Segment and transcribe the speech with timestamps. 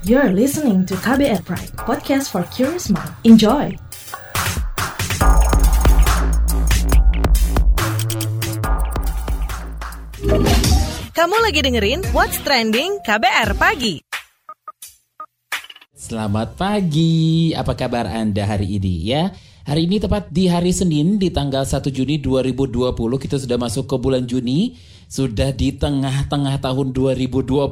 [0.00, 3.12] You're listening to KBR Pride, podcast for curious mind.
[3.20, 3.76] Enjoy!
[11.12, 14.00] Kamu lagi dengerin What's Trending KBR Pagi.
[15.92, 19.28] Selamat pagi, apa kabar Anda hari ini ya?
[19.68, 24.00] Hari ini tepat di hari Senin di tanggal 1 Juni 2020 kita sudah masuk ke
[24.00, 24.80] bulan Juni,
[25.12, 27.68] sudah di tengah-tengah tahun 2020.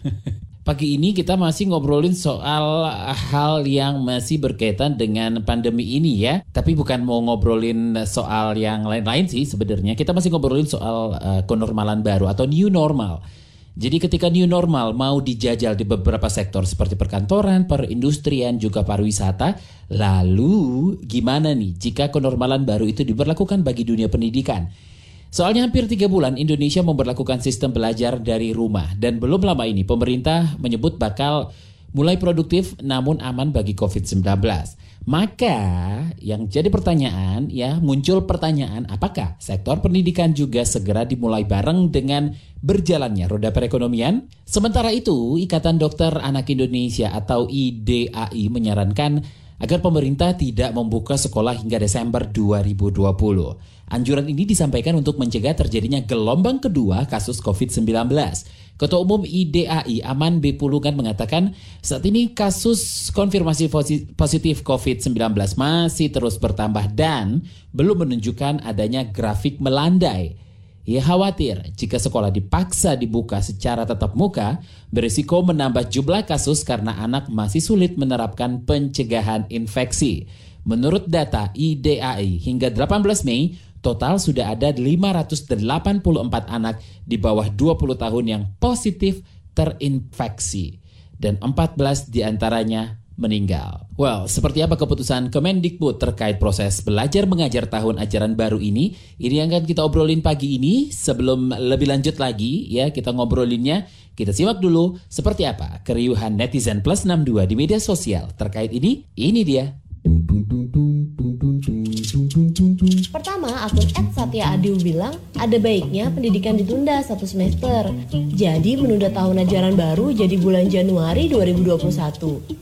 [0.62, 6.46] Pagi ini kita masih ngobrolin soal hal yang masih berkaitan dengan pandemi ini ya.
[6.54, 9.98] Tapi bukan mau ngobrolin soal yang lain-lain sih sebenarnya.
[9.98, 13.26] Kita masih ngobrolin soal uh, kenormalan baru atau new normal.
[13.74, 19.58] Jadi ketika new normal mau dijajal di beberapa sektor seperti perkantoran, perindustrian, juga pariwisata,
[19.90, 24.70] lalu gimana nih jika kenormalan baru itu diberlakukan bagi dunia pendidikan?
[25.32, 30.60] Soalnya hampir tiga bulan Indonesia memperlakukan sistem belajar dari rumah dan belum lama ini pemerintah
[30.60, 31.48] menyebut bakal
[31.96, 34.28] mulai produktif namun aman bagi COVID-19.
[35.08, 35.58] Maka
[36.20, 43.24] yang jadi pertanyaan ya muncul pertanyaan apakah sektor pendidikan juga segera dimulai bareng dengan berjalannya
[43.24, 44.28] roda perekonomian?
[44.44, 51.78] Sementara itu Ikatan Dokter Anak Indonesia atau IDAI menyarankan agar pemerintah tidak membuka sekolah hingga
[51.78, 52.98] Desember 2020.
[53.94, 58.10] Anjuran ini disampaikan untuk mencegah terjadinya gelombang kedua kasus COVID-19.
[58.74, 60.58] Ketua Umum IDAI Aman B.
[60.58, 63.70] Pulungan mengatakan saat ini kasus konfirmasi
[64.18, 65.14] positif COVID-19
[65.54, 70.34] masih terus bertambah dan belum menunjukkan adanya grafik melandai.
[70.82, 74.58] Ia khawatir jika sekolah dipaksa dibuka secara tatap muka,
[74.90, 80.26] berisiko menambah jumlah kasus karena anak masih sulit menerapkan pencegahan infeksi.
[80.66, 85.58] Menurut data IDAI hingga 18 Mei, Total sudah ada 584
[86.46, 89.26] anak di bawah 20 tahun yang positif
[89.58, 90.78] terinfeksi
[91.18, 93.86] dan 14 di antaranya meninggal.
[93.94, 98.98] Well, seperti apa keputusan Kemendikbud terkait proses belajar mengajar tahun ajaran baru ini?
[99.22, 100.90] Ini yang akan kita obrolin pagi ini.
[100.90, 103.86] Sebelum lebih lanjut lagi ya kita ngobrolinnya,
[104.18, 109.06] kita simak dulu seperti apa keriuhan netizen plus 62 di media sosial terkait ini.
[109.14, 109.70] Ini dia.
[113.42, 117.90] Pertama, akun Satya Adiu bilang ada baiknya pendidikan ditunda satu semester.
[118.38, 121.90] Jadi menunda tahun ajaran baru jadi bulan Januari 2021.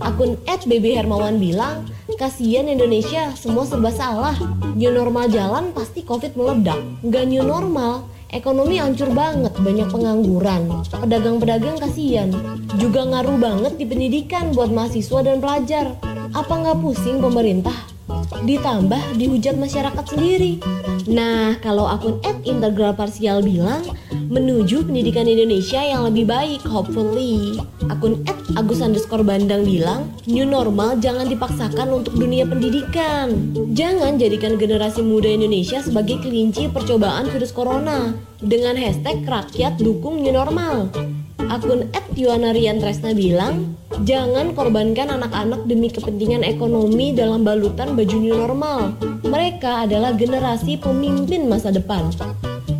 [0.00, 1.88] Akun @bb Hermawan bilang,
[2.20, 4.36] kasihan Indonesia, semua serba salah.
[4.76, 6.80] New normal jalan pasti covid meledak.
[7.00, 10.82] Nggak new normal, ekonomi hancur banget, banyak pengangguran.
[10.90, 12.34] Pedagang-pedagang kasihan.
[12.74, 15.94] Juga ngaruh banget di pendidikan buat mahasiswa dan pelajar.
[16.34, 17.78] Apa nggak pusing pemerintah?
[18.42, 20.58] Ditambah dihujat masyarakat sendiri.
[21.06, 23.86] Nah, kalau akun integral parsial bilang,
[24.34, 27.54] menuju pendidikan Indonesia yang lebih baik, hopefully.
[27.86, 28.26] Akun
[28.58, 33.30] Agus underscore Bandang bilang, new normal jangan dipaksakan untuk dunia pendidikan.
[33.78, 38.10] Jangan jadikan generasi muda Indonesia sebagai kelinci percobaan virus corona.
[38.42, 40.90] Dengan hashtag rakyat dukung new normal.
[41.46, 41.86] Akun
[42.18, 48.98] @yuanarian Tresna bilang, jangan korbankan anak-anak demi kepentingan ekonomi dalam balutan baju new normal.
[49.22, 52.10] Mereka adalah generasi pemimpin masa depan.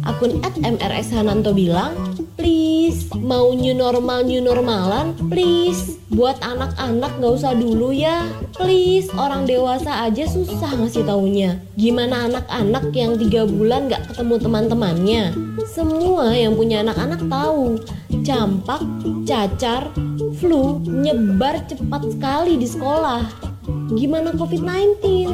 [0.05, 1.97] Akun @mrs Hananto bilang,
[2.37, 5.97] please mau new normal new normalan please.
[6.13, 8.29] Buat anak-anak gak usah dulu ya.
[8.55, 11.59] Please orang dewasa aja susah ngasih taunya.
[11.75, 15.23] Gimana anak-anak yang tiga bulan gak ketemu teman-temannya?
[15.67, 17.81] Semua yang punya anak-anak tahu.
[18.23, 18.85] Campak
[19.25, 19.91] cacar
[20.39, 23.54] flu nyebar cepat sekali di sekolah
[23.93, 25.29] Gimana COVID-19?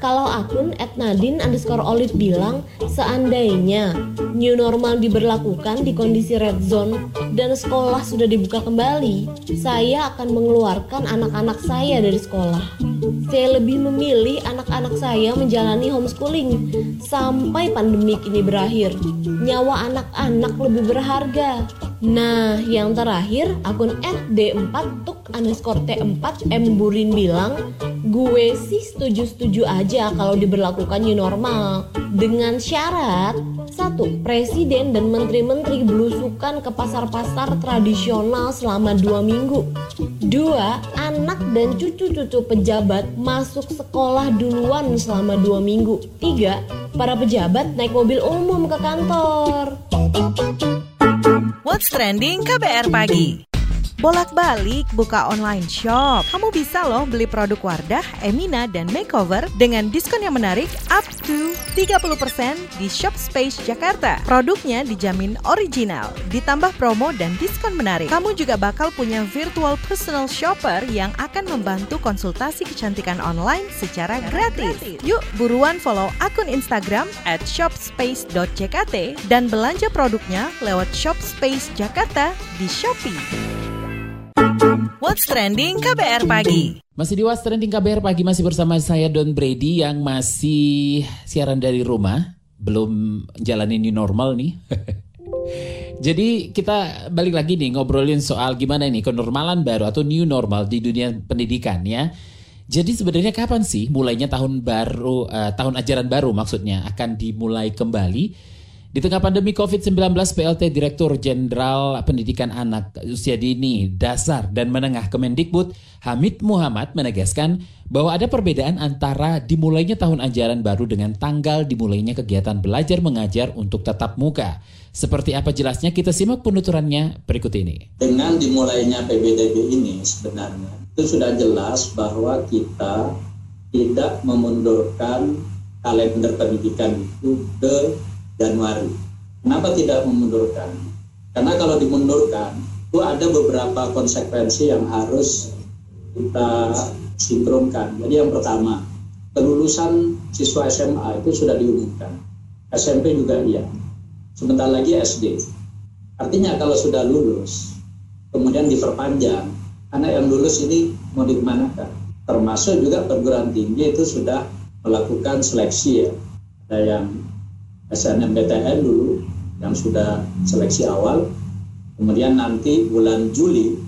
[0.00, 3.92] Kalau akun @nadin underscore olive bilang seandainya
[4.32, 9.28] new normal diberlakukan di kondisi red zone dan sekolah sudah dibuka kembali,
[9.60, 12.64] saya akan mengeluarkan anak-anak saya dari sekolah.
[13.28, 16.72] Saya lebih memilih anak-anak saya menjalani homeschooling
[17.04, 18.96] sampai pandemi ini berakhir.
[19.24, 21.68] Nyawa anak-anak lebih berharga.
[22.02, 23.94] Nah, yang terakhir akun
[24.34, 24.74] d4
[25.06, 27.54] tuk underscore t4 mburin bilang
[28.02, 33.38] gue sih setuju-setuju aja kalau diberlakukan new normal dengan syarat
[33.72, 39.64] satu, presiden dan menteri-menteri belusukan ke pasar-pasar tradisional selama dua minggu.
[40.20, 46.04] Dua, anak dan cucu-cucu pejabat masuk sekolah duluan selama dua minggu.
[46.20, 46.60] Tiga,
[46.92, 49.80] para pejabat naik mobil umum ke kantor.
[51.62, 53.51] What's Trending KBR Pagi
[54.02, 56.26] bolak-balik buka online shop.
[56.26, 61.54] Kamu bisa loh beli produk Wardah, Emina, dan Makeover dengan diskon yang menarik up to
[61.78, 64.18] 30% di Shop Space Jakarta.
[64.26, 68.10] Produknya dijamin original, ditambah promo dan diskon menarik.
[68.10, 74.82] Kamu juga bakal punya virtual personal shopper yang akan membantu konsultasi kecantikan online secara gratis.
[75.06, 82.66] Yuk buruan follow akun Instagram at shopspace.jkt dan belanja produknya lewat Shop Space Jakarta di
[82.66, 83.61] Shopee.
[85.04, 89.84] What's Trending KBR Pagi Masih di What's Trending KBR Pagi Masih bersama saya Don Brady
[89.84, 94.56] Yang masih siaran dari rumah Belum jalanin new normal nih
[96.02, 100.82] Jadi kita balik lagi nih ngobrolin soal gimana ini kenormalan baru atau new normal di
[100.82, 102.10] dunia pendidikan ya.
[102.66, 108.34] Jadi sebenarnya kapan sih mulainya tahun baru, uh, tahun ajaran baru maksudnya akan dimulai kembali?
[108.92, 115.72] Di tengah pandemi COVID-19, PLT Direktur Jenderal Pendidikan Anak Usia Dini, Dasar, dan Menengah Kemendikbud,
[116.04, 122.60] Hamid Muhammad menegaskan bahwa ada perbedaan antara dimulainya tahun ajaran baru dengan tanggal dimulainya kegiatan
[122.60, 124.60] belajar mengajar untuk tatap muka.
[124.92, 127.96] Seperti apa jelasnya kita simak penuturannya berikut ini.
[127.96, 133.16] Dengan dimulainya PBDB ini sebenarnya itu sudah jelas bahwa kita
[133.72, 135.40] tidak memundurkan
[135.80, 137.96] kalender pendidikan itu ke
[138.42, 138.90] Januari.
[139.46, 140.70] Kenapa tidak memundurkan?
[141.30, 142.58] Karena kalau dimundurkan,
[142.90, 145.54] itu ada beberapa konsekuensi yang harus
[146.12, 146.74] kita
[147.16, 147.96] sinkronkan.
[148.02, 148.82] Jadi yang pertama,
[149.32, 152.20] kelulusan siswa SMA itu sudah diumumkan.
[152.74, 153.64] SMP juga iya.
[154.36, 155.40] Sebentar lagi SD.
[156.20, 157.80] Artinya kalau sudah lulus,
[158.28, 159.48] kemudian diperpanjang,
[159.88, 161.88] karena yang lulus ini mau dikemanakan?
[162.28, 164.46] Termasuk juga perguruan tinggi itu sudah
[164.84, 166.10] melakukan seleksi ya.
[166.68, 167.04] Ada yang
[167.92, 169.20] SNMPTN dulu
[169.60, 171.28] yang sudah seleksi awal.
[172.00, 173.78] Kemudian nanti bulan Juli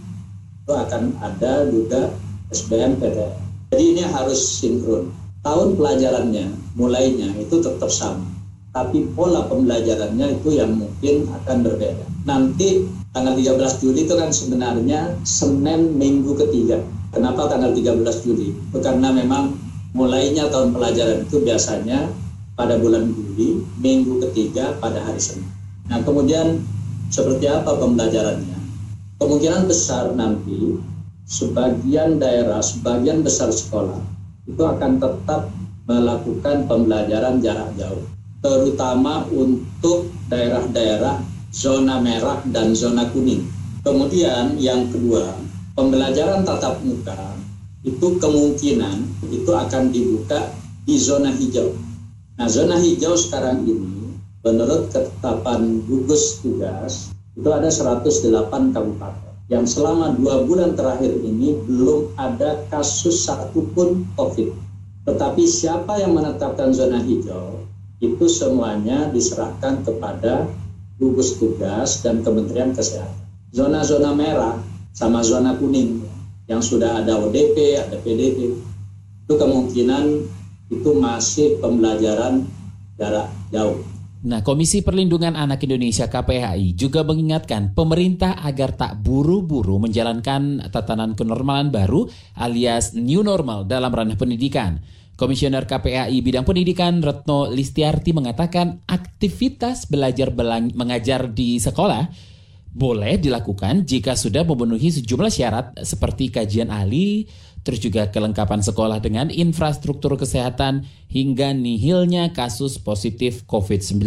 [0.64, 2.12] itu akan ada juga
[2.52, 3.34] SBMPTN.
[3.74, 5.10] Jadi ini harus sinkron.
[5.42, 6.46] Tahun pelajarannya
[6.78, 8.22] mulainya itu tetap sama.
[8.70, 12.04] Tapi pola pembelajarannya itu yang mungkin akan berbeda.
[12.26, 16.82] Nanti tanggal 13 Juli itu kan sebenarnya Senin minggu ketiga.
[17.14, 18.50] Kenapa tanggal 13 Juli?
[18.74, 19.54] Karena memang
[19.94, 22.10] mulainya tahun pelajaran itu biasanya
[22.54, 25.50] pada bulan Juli, minggu ketiga pada hari Senin.
[25.90, 26.62] Nah, kemudian
[27.10, 28.58] seperti apa pembelajarannya?
[29.18, 30.78] Kemungkinan besar nanti
[31.26, 33.98] sebagian daerah, sebagian besar sekolah
[34.46, 35.50] itu akan tetap
[35.84, 38.04] melakukan pembelajaran jarak jauh,
[38.40, 41.20] terutama untuk daerah-daerah
[41.52, 43.44] zona merah dan zona kuning.
[43.84, 45.36] Kemudian yang kedua,
[45.76, 47.36] pembelajaran tatap muka
[47.84, 50.48] itu kemungkinan itu akan dibuka
[50.88, 51.83] di zona hijau
[52.34, 60.18] Nah, zona hijau sekarang ini menurut ketetapan gugus tugas itu ada 108 kabupaten yang selama
[60.18, 64.50] dua bulan terakhir ini belum ada kasus satupun COVID.
[65.04, 67.62] Tetapi siapa yang menetapkan zona hijau
[68.02, 70.50] itu semuanya diserahkan kepada
[70.98, 73.30] gugus tugas dan Kementerian Kesehatan.
[73.54, 74.58] Zona-zona merah
[74.90, 76.02] sama zona kuning
[76.50, 78.58] yang sudah ada ODP, ada PDP,
[79.24, 80.26] itu kemungkinan
[80.80, 82.42] itu masih pembelajaran
[82.98, 83.78] jarak jauh.
[84.24, 91.68] Nah, Komisi Perlindungan Anak Indonesia KPHI juga mengingatkan pemerintah agar tak buru-buru menjalankan tatanan kenormalan
[91.68, 92.08] baru
[92.40, 94.80] alias new normal dalam ranah pendidikan.
[95.14, 100.32] Komisioner KPAI bidang pendidikan Retno Listiarti mengatakan aktivitas belajar
[100.72, 102.33] mengajar di sekolah
[102.74, 107.30] boleh dilakukan jika sudah memenuhi sejumlah syarat seperti kajian ahli,
[107.62, 114.02] terus juga kelengkapan sekolah dengan infrastruktur kesehatan hingga nihilnya kasus positif COVID-19.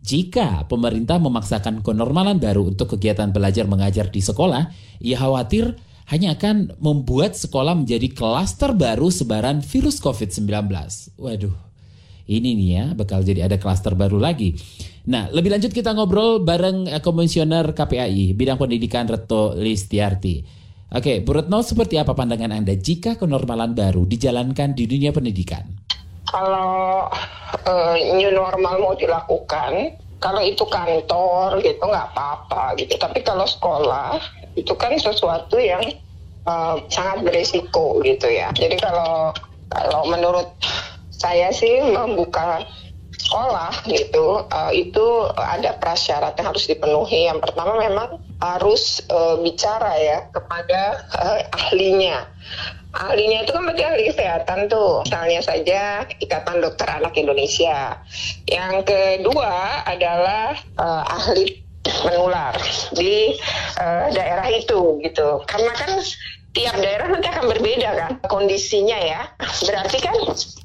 [0.00, 4.72] Jika pemerintah memaksakan kenormalan baru untuk kegiatan belajar mengajar di sekolah,
[5.04, 5.76] ia khawatir
[6.08, 10.48] hanya akan membuat sekolah menjadi klaster baru sebaran virus COVID-19.
[11.20, 11.54] Waduh,
[12.26, 14.56] ini nih ya bakal jadi ada klaster baru lagi.
[15.10, 20.62] Nah, lebih lanjut kita ngobrol bareng Komisioner KPAI bidang pendidikan Reto Listiarti.
[20.90, 25.66] Oke, Bu Retno, seperti apa pandangan Anda jika kenormalan baru dijalankan di dunia pendidikan?
[26.30, 27.10] Kalau
[27.66, 32.94] uh, new normal mau dilakukan, kalau itu kantor gitu nggak apa-apa gitu.
[32.94, 34.18] Tapi kalau sekolah
[34.54, 35.82] itu kan sesuatu yang
[36.46, 38.54] uh, sangat beresiko gitu ya.
[38.54, 39.34] Jadi kalau
[39.70, 40.50] kalau menurut
[41.10, 42.62] saya sih membuka
[43.30, 45.06] sekolah gitu uh, itu
[45.38, 47.30] ada prasyarat yang harus dipenuhi.
[47.30, 52.26] Yang pertama memang harus uh, bicara ya kepada uh, ahlinya.
[52.90, 55.06] Ahlinya itu kan berarti ahli kesehatan tuh.
[55.06, 55.82] Misalnya saja
[56.18, 58.02] Ikatan Dokter Anak Indonesia.
[58.50, 61.62] Yang kedua adalah uh, ahli
[62.02, 62.58] menular
[62.98, 63.38] di
[63.78, 65.46] uh, daerah itu gitu.
[65.46, 66.02] Karena kan
[66.50, 69.20] tiap daerah nanti akan berbeda kan kondisinya ya.
[69.38, 70.16] Berarti kan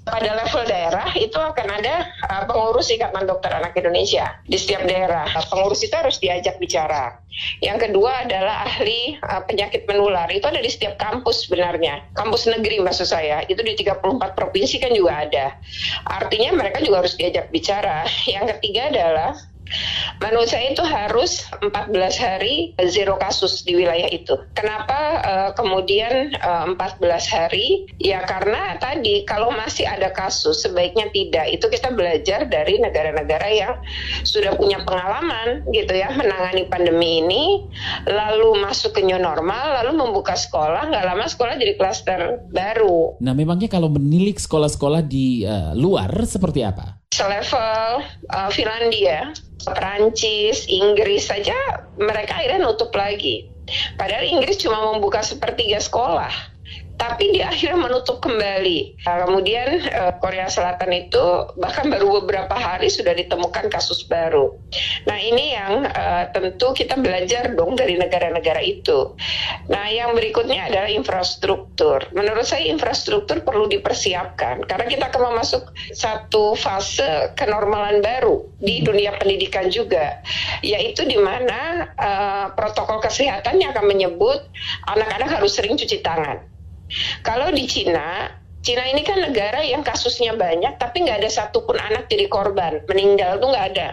[0.06, 5.30] pada level daerah itu akan ada uh, pengurus Ikatan Dokter Anak Indonesia di setiap daerah.
[5.50, 7.22] Pengurus itu harus diajak bicara.
[7.62, 10.30] Yang kedua adalah ahli uh, penyakit menular.
[10.34, 12.01] Itu ada di setiap kampus sebenarnya.
[12.18, 13.46] Kampus negeri maksud saya.
[13.46, 14.01] Itu di 34
[14.38, 15.46] provinsi kan juga ada.
[16.10, 18.06] Artinya mereka juga harus diajak bicara.
[18.25, 19.32] Yang ketiga adalah
[20.46, 21.92] Saya itu harus 14
[22.22, 24.38] hari zero kasus di wilayah itu.
[24.54, 27.90] Kenapa uh, kemudian uh, eh, 14 hari?
[27.98, 31.50] Ya karena tadi kalau masih ada kasus sebaiknya tidak.
[31.50, 33.74] Itu kita belajar dari negara-negara yang
[34.24, 37.44] sudah punya pengalaman gitu ya menangani pandemi ini,
[38.06, 43.18] lalu masuk ke new normal, lalu membuka sekolah, nggak lama sekolah jadi klaster baru.
[43.20, 47.05] Nah memangnya kalau menilik sekolah-sekolah di uh, luar seperti apa?
[47.16, 48.04] Selevel
[48.36, 49.32] uh, Finlandia
[49.64, 51.56] Perancis, Inggris saja
[51.96, 53.48] mereka akhirnya nutup lagi.
[53.96, 56.55] Padahal Inggris cuma membuka sepertiga sekolah
[57.06, 59.06] tapi di akhirnya menutup kembali.
[59.06, 64.58] Nah, kemudian uh, Korea Selatan itu bahkan baru beberapa hari sudah ditemukan kasus baru.
[65.06, 69.14] Nah ini yang uh, tentu kita belajar dong dari negara-negara itu.
[69.70, 72.10] Nah yang berikutnya adalah infrastruktur.
[72.18, 79.14] Menurut saya infrastruktur perlu dipersiapkan karena kita akan masuk satu fase kenormalan baru di dunia
[79.22, 80.26] pendidikan juga,
[80.66, 84.42] yaitu di mana uh, protokol kesehatannya akan menyebut
[84.90, 86.55] anak-anak harus sering cuci tangan
[87.22, 88.32] kalau di Cina,
[88.66, 93.38] Cina ini kan negara yang kasusnya banyak, tapi nggak ada satupun anak jadi korban, meninggal
[93.38, 93.90] tuh nggak ada.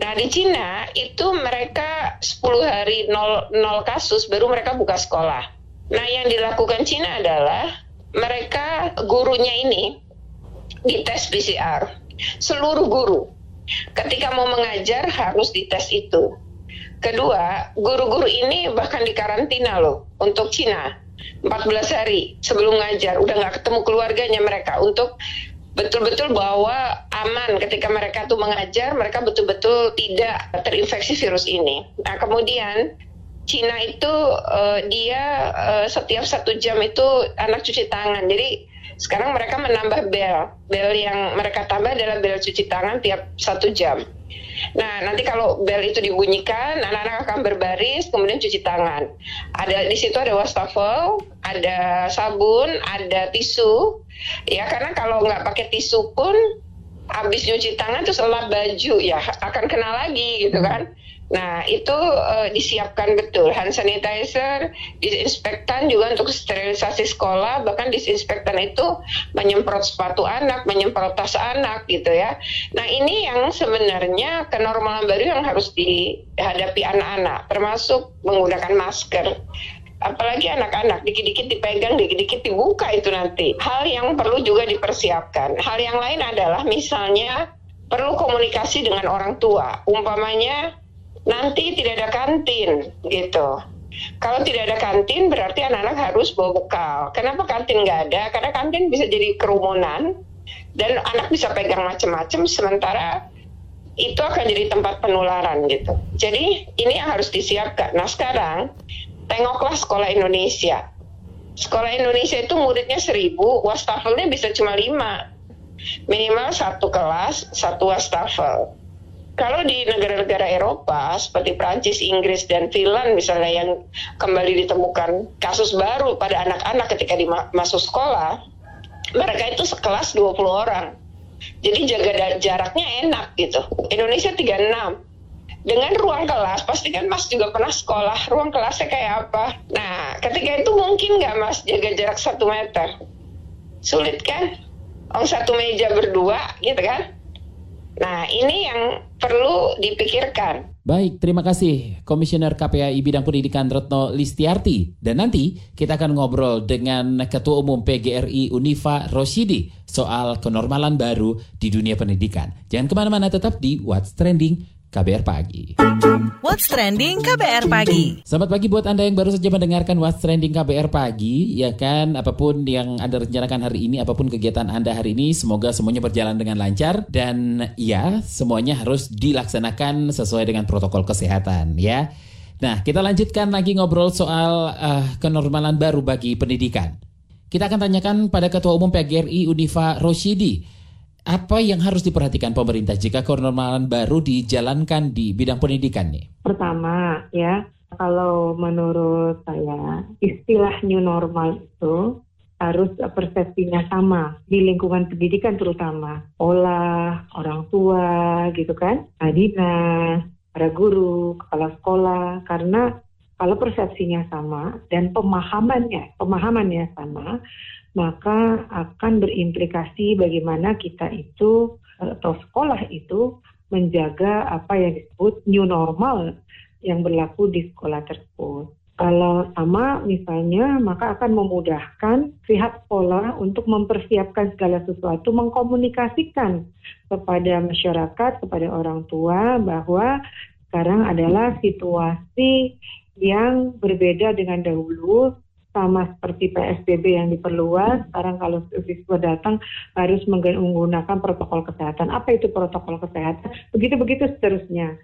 [0.00, 5.44] Nah di Cina itu mereka 10 hari nol, nol kasus baru mereka buka sekolah.
[5.92, 7.68] Nah yang dilakukan Cina adalah
[8.16, 10.00] mereka gurunya ini
[10.84, 12.00] dites PCR.
[12.40, 13.20] Seluruh guru
[13.96, 16.36] ketika mau mengajar harus dites itu.
[17.02, 21.01] Kedua, guru-guru ini bahkan dikarantina loh untuk Cina
[21.42, 25.18] 14 hari sebelum ngajar udah nggak ketemu keluarganya mereka untuk
[25.72, 31.88] betul-betul bahwa aman ketika mereka tuh mengajar mereka betul-betul tidak terinfeksi virus ini.
[32.04, 32.96] Nah kemudian
[33.42, 34.14] Cina itu
[34.46, 37.04] uh, dia uh, setiap satu jam itu
[37.42, 38.30] anak cuci tangan.
[38.30, 38.70] Jadi
[39.02, 40.54] sekarang mereka menambah bel.
[40.70, 44.06] Bel yang mereka tambah adalah bel cuci tangan tiap satu jam.
[44.72, 49.08] Nah, nanti kalau bel itu dibunyikan, anak-anak akan berbaris, kemudian cuci tangan.
[49.56, 54.00] Ada di situ ada wastafel, ada sabun, ada tisu.
[54.48, 56.34] Ya, karena kalau nggak pakai tisu pun
[57.12, 60.88] habis nyuci tangan terus lap baju ya akan kena lagi gitu kan.
[61.32, 63.48] Nah, itu uh, disiapkan betul.
[63.50, 64.68] Hand sanitizer,
[65.00, 68.84] disinfektan juga untuk sterilisasi sekolah, bahkan disinfektan itu
[69.32, 72.36] menyemprot sepatu anak, menyemprot tas anak gitu ya.
[72.76, 79.26] Nah, ini yang sebenarnya kenormalan baru yang harus dihadapi anak-anak, termasuk menggunakan masker
[80.02, 83.54] apalagi anak-anak dikit-dikit dipegang, dikit-dikit dibuka itu nanti.
[83.62, 85.62] Hal yang perlu juga dipersiapkan.
[85.62, 87.54] Hal yang lain adalah misalnya
[87.86, 89.86] perlu komunikasi dengan orang tua.
[89.86, 90.81] Umpamanya
[91.22, 93.48] nanti tidak ada kantin gitu.
[94.18, 96.98] Kalau tidak ada kantin berarti anak-anak harus bawa bekal.
[97.12, 98.22] Kenapa kantin nggak ada?
[98.32, 100.16] Karena kantin bisa jadi kerumunan
[100.72, 103.28] dan anak bisa pegang macam-macam sementara
[104.00, 105.92] itu akan jadi tempat penularan gitu.
[106.16, 107.92] Jadi ini yang harus disiapkan.
[107.92, 108.72] Nah sekarang
[109.28, 110.88] tengoklah sekolah Indonesia.
[111.52, 115.28] Sekolah Indonesia itu muridnya seribu, wastafelnya bisa cuma lima.
[116.08, 118.72] Minimal satu kelas, satu wastafel
[119.32, 123.70] kalau di negara-negara Eropa seperti Prancis, Inggris, dan Finland misalnya yang
[124.20, 127.16] kembali ditemukan kasus baru pada anak-anak ketika
[127.56, 128.44] masuk sekolah,
[129.16, 130.86] mereka itu sekelas 20 orang.
[131.64, 133.60] Jadi jaga jaraknya enak gitu.
[133.88, 135.00] Indonesia 36.
[135.62, 139.54] Dengan ruang kelas, pasti kan Mas juga pernah sekolah, ruang kelasnya kayak apa?
[139.70, 142.98] Nah, ketika itu mungkin nggak Mas jaga jarak satu meter?
[143.78, 144.58] Sulit kan?
[145.14, 147.14] Om satu meja berdua gitu kan?
[148.00, 150.72] Nah, ini yang perlu dipikirkan.
[150.82, 154.98] Baik, terima kasih Komisioner KPAI Bidang Pendidikan Retno Listiarti.
[154.98, 161.68] Dan nanti kita akan ngobrol dengan Ketua Umum PGRI Unifa Roshidi soal kenormalan baru di
[161.68, 162.50] dunia pendidikan.
[162.66, 165.80] Jangan ke mana-mana tetap di What's Trending KBR Pagi.
[166.44, 168.20] What's Trending KBR Pagi.
[168.28, 171.56] Selamat pagi buat Anda yang baru saja mendengarkan What's Trending KBR Pagi.
[171.56, 175.32] Ya kan, apa pun yang Anda rencanakan hari ini, apa pun kegiatan Anda hari ini,
[175.32, 177.08] semoga semuanya berjalan dengan lancar.
[177.08, 182.12] Dan ya, semuanya harus dilaksanakan sesuai dengan protokol kesehatan ya.
[182.60, 187.00] Nah, kita lanjutkan lagi ngobrol soal uh, kenormalan baru bagi pendidikan.
[187.48, 190.81] Kita akan tanyakan pada Ketua Umum PGRI Unifa Roshidi
[191.22, 196.26] apa yang harus diperhatikan pemerintah jika kenormalan baru dijalankan di bidang pendidikan nih?
[196.42, 197.62] Pertama ya,
[197.94, 202.18] kalau menurut saya istilah new normal itu
[202.58, 206.22] harus persepsinya sama di lingkungan pendidikan terutama.
[206.38, 212.46] Olah orang tua gitu kan, dinas, para guru, kepala sekolah.
[212.46, 213.02] Karena
[213.42, 217.42] kalau persepsinya sama dan pemahamannya pemahamannya sama
[217.92, 223.36] maka akan berimplikasi bagaimana kita itu atau sekolah itu
[223.72, 226.36] menjaga apa yang disebut new normal
[226.84, 228.68] yang berlaku di sekolah tersebut.
[229.00, 236.68] Kalau sama misalnya, maka akan memudahkan pihak sekolah untuk mempersiapkan segala sesuatu, mengkomunikasikan
[237.08, 240.20] kepada masyarakat, kepada orang tua bahwa
[240.68, 242.76] sekarang adalah situasi
[243.16, 245.34] yang berbeda dengan dahulu
[245.72, 249.56] sama seperti PSBB yang diperluas, sekarang kalau siswa datang
[249.96, 252.12] harus menggunakan protokol kesehatan.
[252.12, 253.48] Apa itu protokol kesehatan?
[253.72, 255.00] Begitu-begitu seterusnya.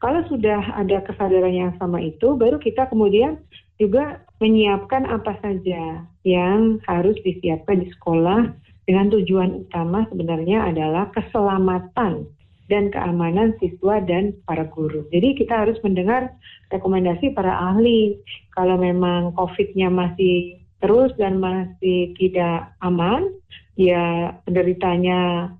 [0.00, 3.40] Kalau sudah ada kesadaran yang sama itu, baru kita kemudian
[3.80, 8.52] juga menyiapkan apa saja yang harus disiapkan di sekolah
[8.84, 12.28] dengan tujuan utama sebenarnya adalah keselamatan
[12.70, 15.02] dan keamanan siswa dan para guru.
[15.10, 16.30] Jadi kita harus mendengar
[16.70, 18.14] rekomendasi para ahli.
[18.54, 23.26] Kalau memang COVID-nya masih terus dan masih tidak aman,
[23.74, 25.50] ya penderitanya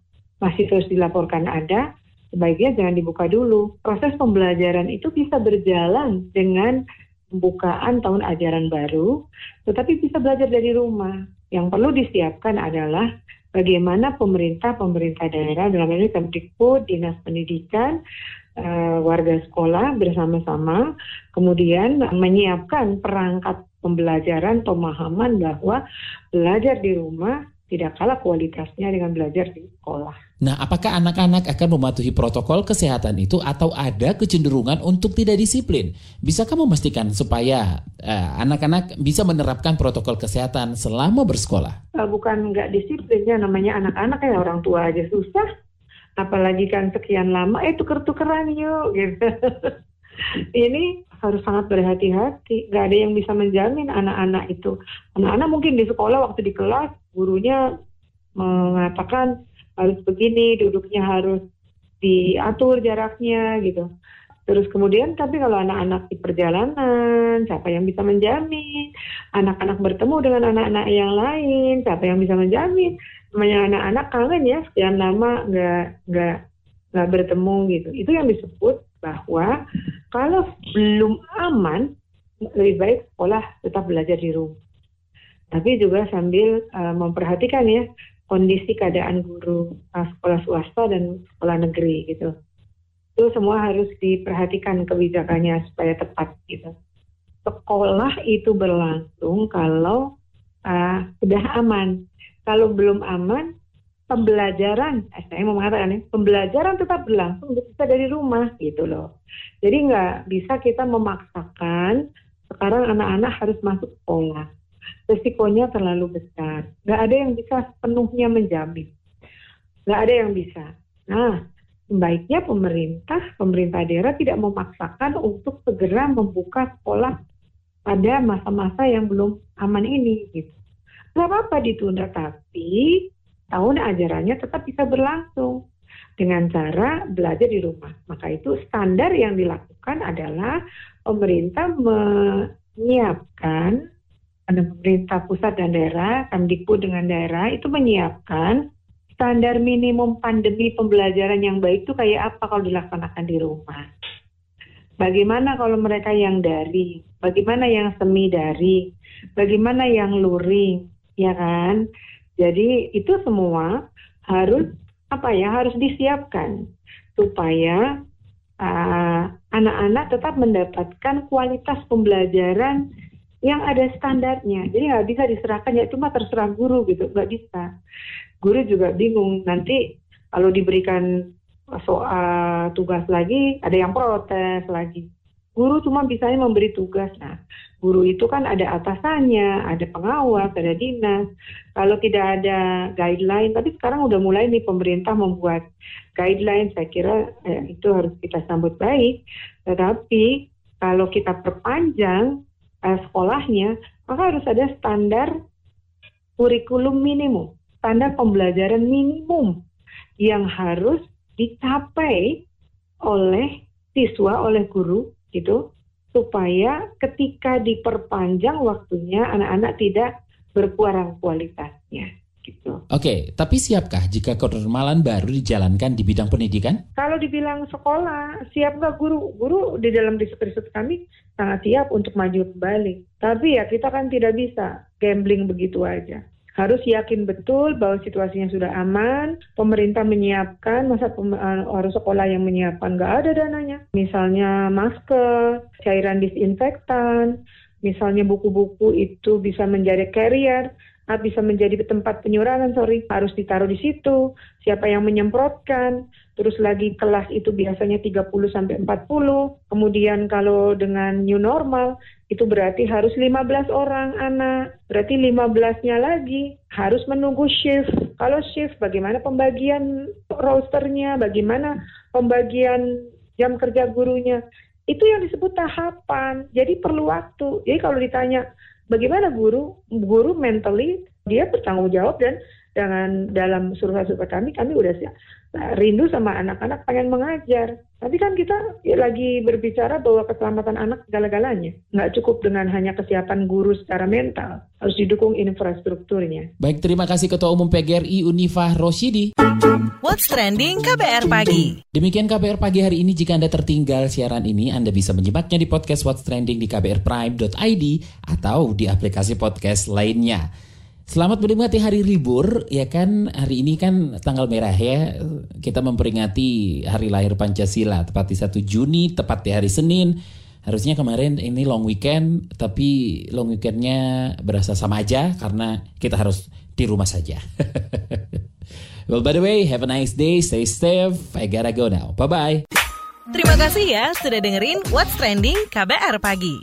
[0.41, 1.93] masih terus dilaporkan ada,
[2.33, 3.77] sebaiknya jangan dibuka dulu.
[3.85, 6.87] Proses pembelajaran itu bisa berjalan dengan
[7.29, 9.27] pembukaan tahun ajaran baru,
[9.69, 11.27] tetapi bisa belajar dari rumah.
[11.51, 13.11] Yang perlu disiapkan adalah
[13.51, 18.03] bagaimana pemerintah pemerintah daerah dalam ini Kemdikbud, Dinas Pendidikan,
[18.59, 20.95] uh, warga sekolah bersama-sama
[21.37, 25.87] kemudian menyiapkan perangkat pembelajaran pemahaman bahwa
[26.35, 30.43] belajar di rumah tidak kalah kualitasnya dengan belajar di sekolah.
[30.43, 35.95] Nah, apakah anak-anak akan mematuhi protokol kesehatan itu atau ada kecenderungan untuk tidak disiplin?
[36.19, 41.95] Bisakah memastikan supaya eh, anak-anak uh, bisa menerapkan protokol kesehatan selama bersekolah?
[41.95, 45.49] Uh, bukan nggak disiplinnya, namanya anak-anak ya orang tua aja susah.
[46.19, 49.29] Apalagi kan sekian lama, eh tuker-tukeran yuk gitu.
[50.67, 52.73] Ini harus sangat berhati-hati.
[52.73, 54.81] Gak ada yang bisa menjamin anak-anak itu.
[55.17, 57.77] Anak-anak mungkin di sekolah waktu di kelas gurunya
[58.35, 59.45] mengatakan
[59.77, 61.43] harus begini, duduknya harus
[62.01, 63.93] diatur jaraknya gitu.
[64.49, 68.91] Terus kemudian tapi kalau anak-anak di perjalanan, siapa yang bisa menjamin?
[69.31, 72.99] Anak-anak bertemu dengan anak-anak yang lain, siapa yang bisa menjamin?
[73.31, 76.37] Namanya anak-anak kangen ya, sekian lama nggak nggak
[76.91, 77.89] nggak bertemu gitu.
[77.95, 79.65] Itu yang disebut bahwa
[80.13, 81.97] kalau belum aman,
[82.57, 84.57] lebih baik sekolah tetap belajar di rumah.
[85.51, 87.85] Tapi juga sambil uh, memperhatikan ya
[88.31, 92.33] kondisi keadaan guru uh, sekolah swasta dan sekolah negeri gitu.
[93.19, 96.73] Itu semua harus diperhatikan kebijakannya supaya tepat gitu.
[97.43, 100.17] Sekolah itu berlangsung kalau
[100.65, 102.07] uh, sudah aman.
[102.49, 103.60] Kalau belum aman,
[104.11, 109.23] pembelajaran, eh, saya mau mengatakan ya, pembelajaran tetap berlangsung bisa dari rumah gitu loh.
[109.63, 112.11] Jadi nggak bisa kita memaksakan
[112.51, 114.51] sekarang anak-anak harus masuk sekolah.
[115.07, 116.67] Resikonya terlalu besar.
[116.83, 118.91] Nggak ada yang bisa sepenuhnya menjamin.
[119.87, 120.65] Nggak ada yang bisa.
[121.07, 121.47] Nah,
[121.87, 127.23] sebaiknya pemerintah, pemerintah daerah tidak memaksakan untuk segera membuka sekolah
[127.87, 130.55] pada masa-masa yang belum aman ini gitu.
[131.15, 132.69] Nggak apa-apa ditunda, tapi
[133.51, 135.67] tahun ajarannya tetap bisa berlangsung
[136.17, 137.93] dengan cara belajar di rumah.
[138.07, 140.63] Maka itu standar yang dilakukan adalah
[141.03, 141.75] pemerintah
[142.79, 143.91] menyiapkan
[144.51, 148.71] pemerintah pusat dan daerah, Kemdikbud dengan daerah itu menyiapkan
[149.15, 153.85] standar minimum pandemi pembelajaran yang baik itu kayak apa kalau dilaksanakan di rumah.
[154.97, 158.93] Bagaimana kalau mereka yang dari, bagaimana yang semi dari,
[159.33, 161.89] bagaimana yang luring, ya kan?
[162.41, 163.93] Jadi itu semua
[164.25, 164.73] harus
[165.13, 166.65] apa ya harus disiapkan
[167.13, 168.01] supaya
[168.57, 169.23] uh,
[169.53, 172.89] anak-anak tetap mendapatkan kualitas pembelajaran
[173.45, 174.73] yang ada standarnya.
[174.73, 177.77] Jadi nggak bisa diserahkan ya cuma terserah guru gitu, nggak bisa.
[178.41, 180.01] Guru juga bingung nanti
[180.33, 181.29] kalau diberikan
[181.85, 185.07] soal tugas lagi ada yang protes lagi.
[185.51, 187.11] Guru cuma bisanya memberi tugas.
[187.19, 187.35] Nah,
[187.83, 191.27] guru itu kan ada atasannya, ada pengawas, ada dinas.
[191.75, 195.67] Kalau tidak ada guideline, tapi sekarang udah mulai nih pemerintah membuat
[196.15, 196.71] guideline.
[196.73, 199.27] Saya kira eh, itu harus kita sambut baik.
[199.67, 202.47] Tetapi kalau kita perpanjang
[202.87, 203.75] eh, sekolahnya,
[204.07, 205.35] maka harus ada standar
[206.39, 209.67] kurikulum minimum, standar pembelajaran minimum
[210.17, 211.03] yang harus
[211.37, 212.45] dicapai
[213.01, 215.75] oleh siswa, oleh guru gitu
[216.11, 220.11] supaya ketika diperpanjang waktunya anak-anak tidak
[220.51, 222.83] berkurang kualitasnya gitu.
[222.91, 226.89] Oke, tapi siapkah jika kenormalan baru dijalankan di bidang pendidikan?
[226.97, 229.37] Kalau dibilang sekolah, siap nggak guru?
[229.39, 233.21] Guru di dalam riset-riset kami sangat siap untuk maju kembali.
[233.23, 236.27] Tapi ya kita kan tidak bisa gambling begitu aja
[236.59, 242.43] harus yakin betul bahwa situasinya sudah aman, pemerintah menyiapkan, masa pem, uh, orang sekolah yang
[242.43, 243.79] menyiapkan nggak ada dananya.
[243.95, 247.47] Misalnya masker, cairan disinfektan,
[247.81, 250.75] misalnya buku-buku itu bisa menjadi carrier,
[251.19, 254.31] bisa menjadi tempat penyurangan, sorry, harus ditaruh di situ.
[254.63, 256.07] Siapa yang menyemprotkan,
[256.41, 258.89] terus lagi kelas itu biasanya 30 sampai 40.
[259.69, 262.01] Kemudian kalau dengan new normal
[262.33, 264.81] itu berarti harus 15 orang anak.
[264.89, 267.93] Berarti 15-nya lagi harus menunggu shift.
[268.17, 271.77] Kalau shift bagaimana pembagian rosternya, bagaimana
[272.17, 273.05] pembagian
[273.37, 274.41] jam kerja gurunya.
[274.89, 276.49] Itu yang disebut tahapan.
[276.57, 277.69] Jadi perlu waktu.
[277.69, 278.49] Jadi kalau ditanya
[278.89, 282.41] bagaimana guru guru mentally dia bertanggung jawab dan
[282.73, 284.95] dengan dalam survei-survei kami kami udah
[285.53, 287.83] rindu sama anak-anak pengen mengajar.
[288.01, 291.77] Tapi kan kita ya lagi berbicara bahwa keselamatan anak segala-galanya.
[291.93, 294.65] Nggak cukup dengan hanya kesiapan guru secara mental.
[294.81, 296.57] Harus didukung infrastrukturnya.
[296.57, 299.37] Baik terima kasih Ketua Umum PGRI Unifah Roshidi.
[300.01, 301.85] What's Trending KBR Pagi.
[301.93, 303.13] Demikian KBR Pagi hari ini.
[303.13, 307.85] Jika Anda tertinggal siaran ini Anda bisa menyimaknya di podcast What's Trending di kbrprime.id
[308.25, 310.70] atau di aplikasi podcast lainnya
[311.11, 313.27] Selamat menikmati hari libur, ya kan?
[313.35, 315.19] Hari ini kan tanggal merah ya.
[315.59, 320.23] Kita memperingati hari lahir Pancasila, tepat di 1 Juni, tepat di hari Senin.
[320.63, 326.47] Harusnya kemarin ini long weekend, tapi long weekendnya berasa sama aja karena kita harus
[326.79, 327.43] di rumah saja.
[329.11, 331.19] well, by the way, have a nice day, stay safe.
[331.35, 332.15] I gotta go now.
[332.15, 332.71] Bye-bye.
[333.35, 336.63] Terima kasih ya sudah dengerin What's Trending KBR Pagi.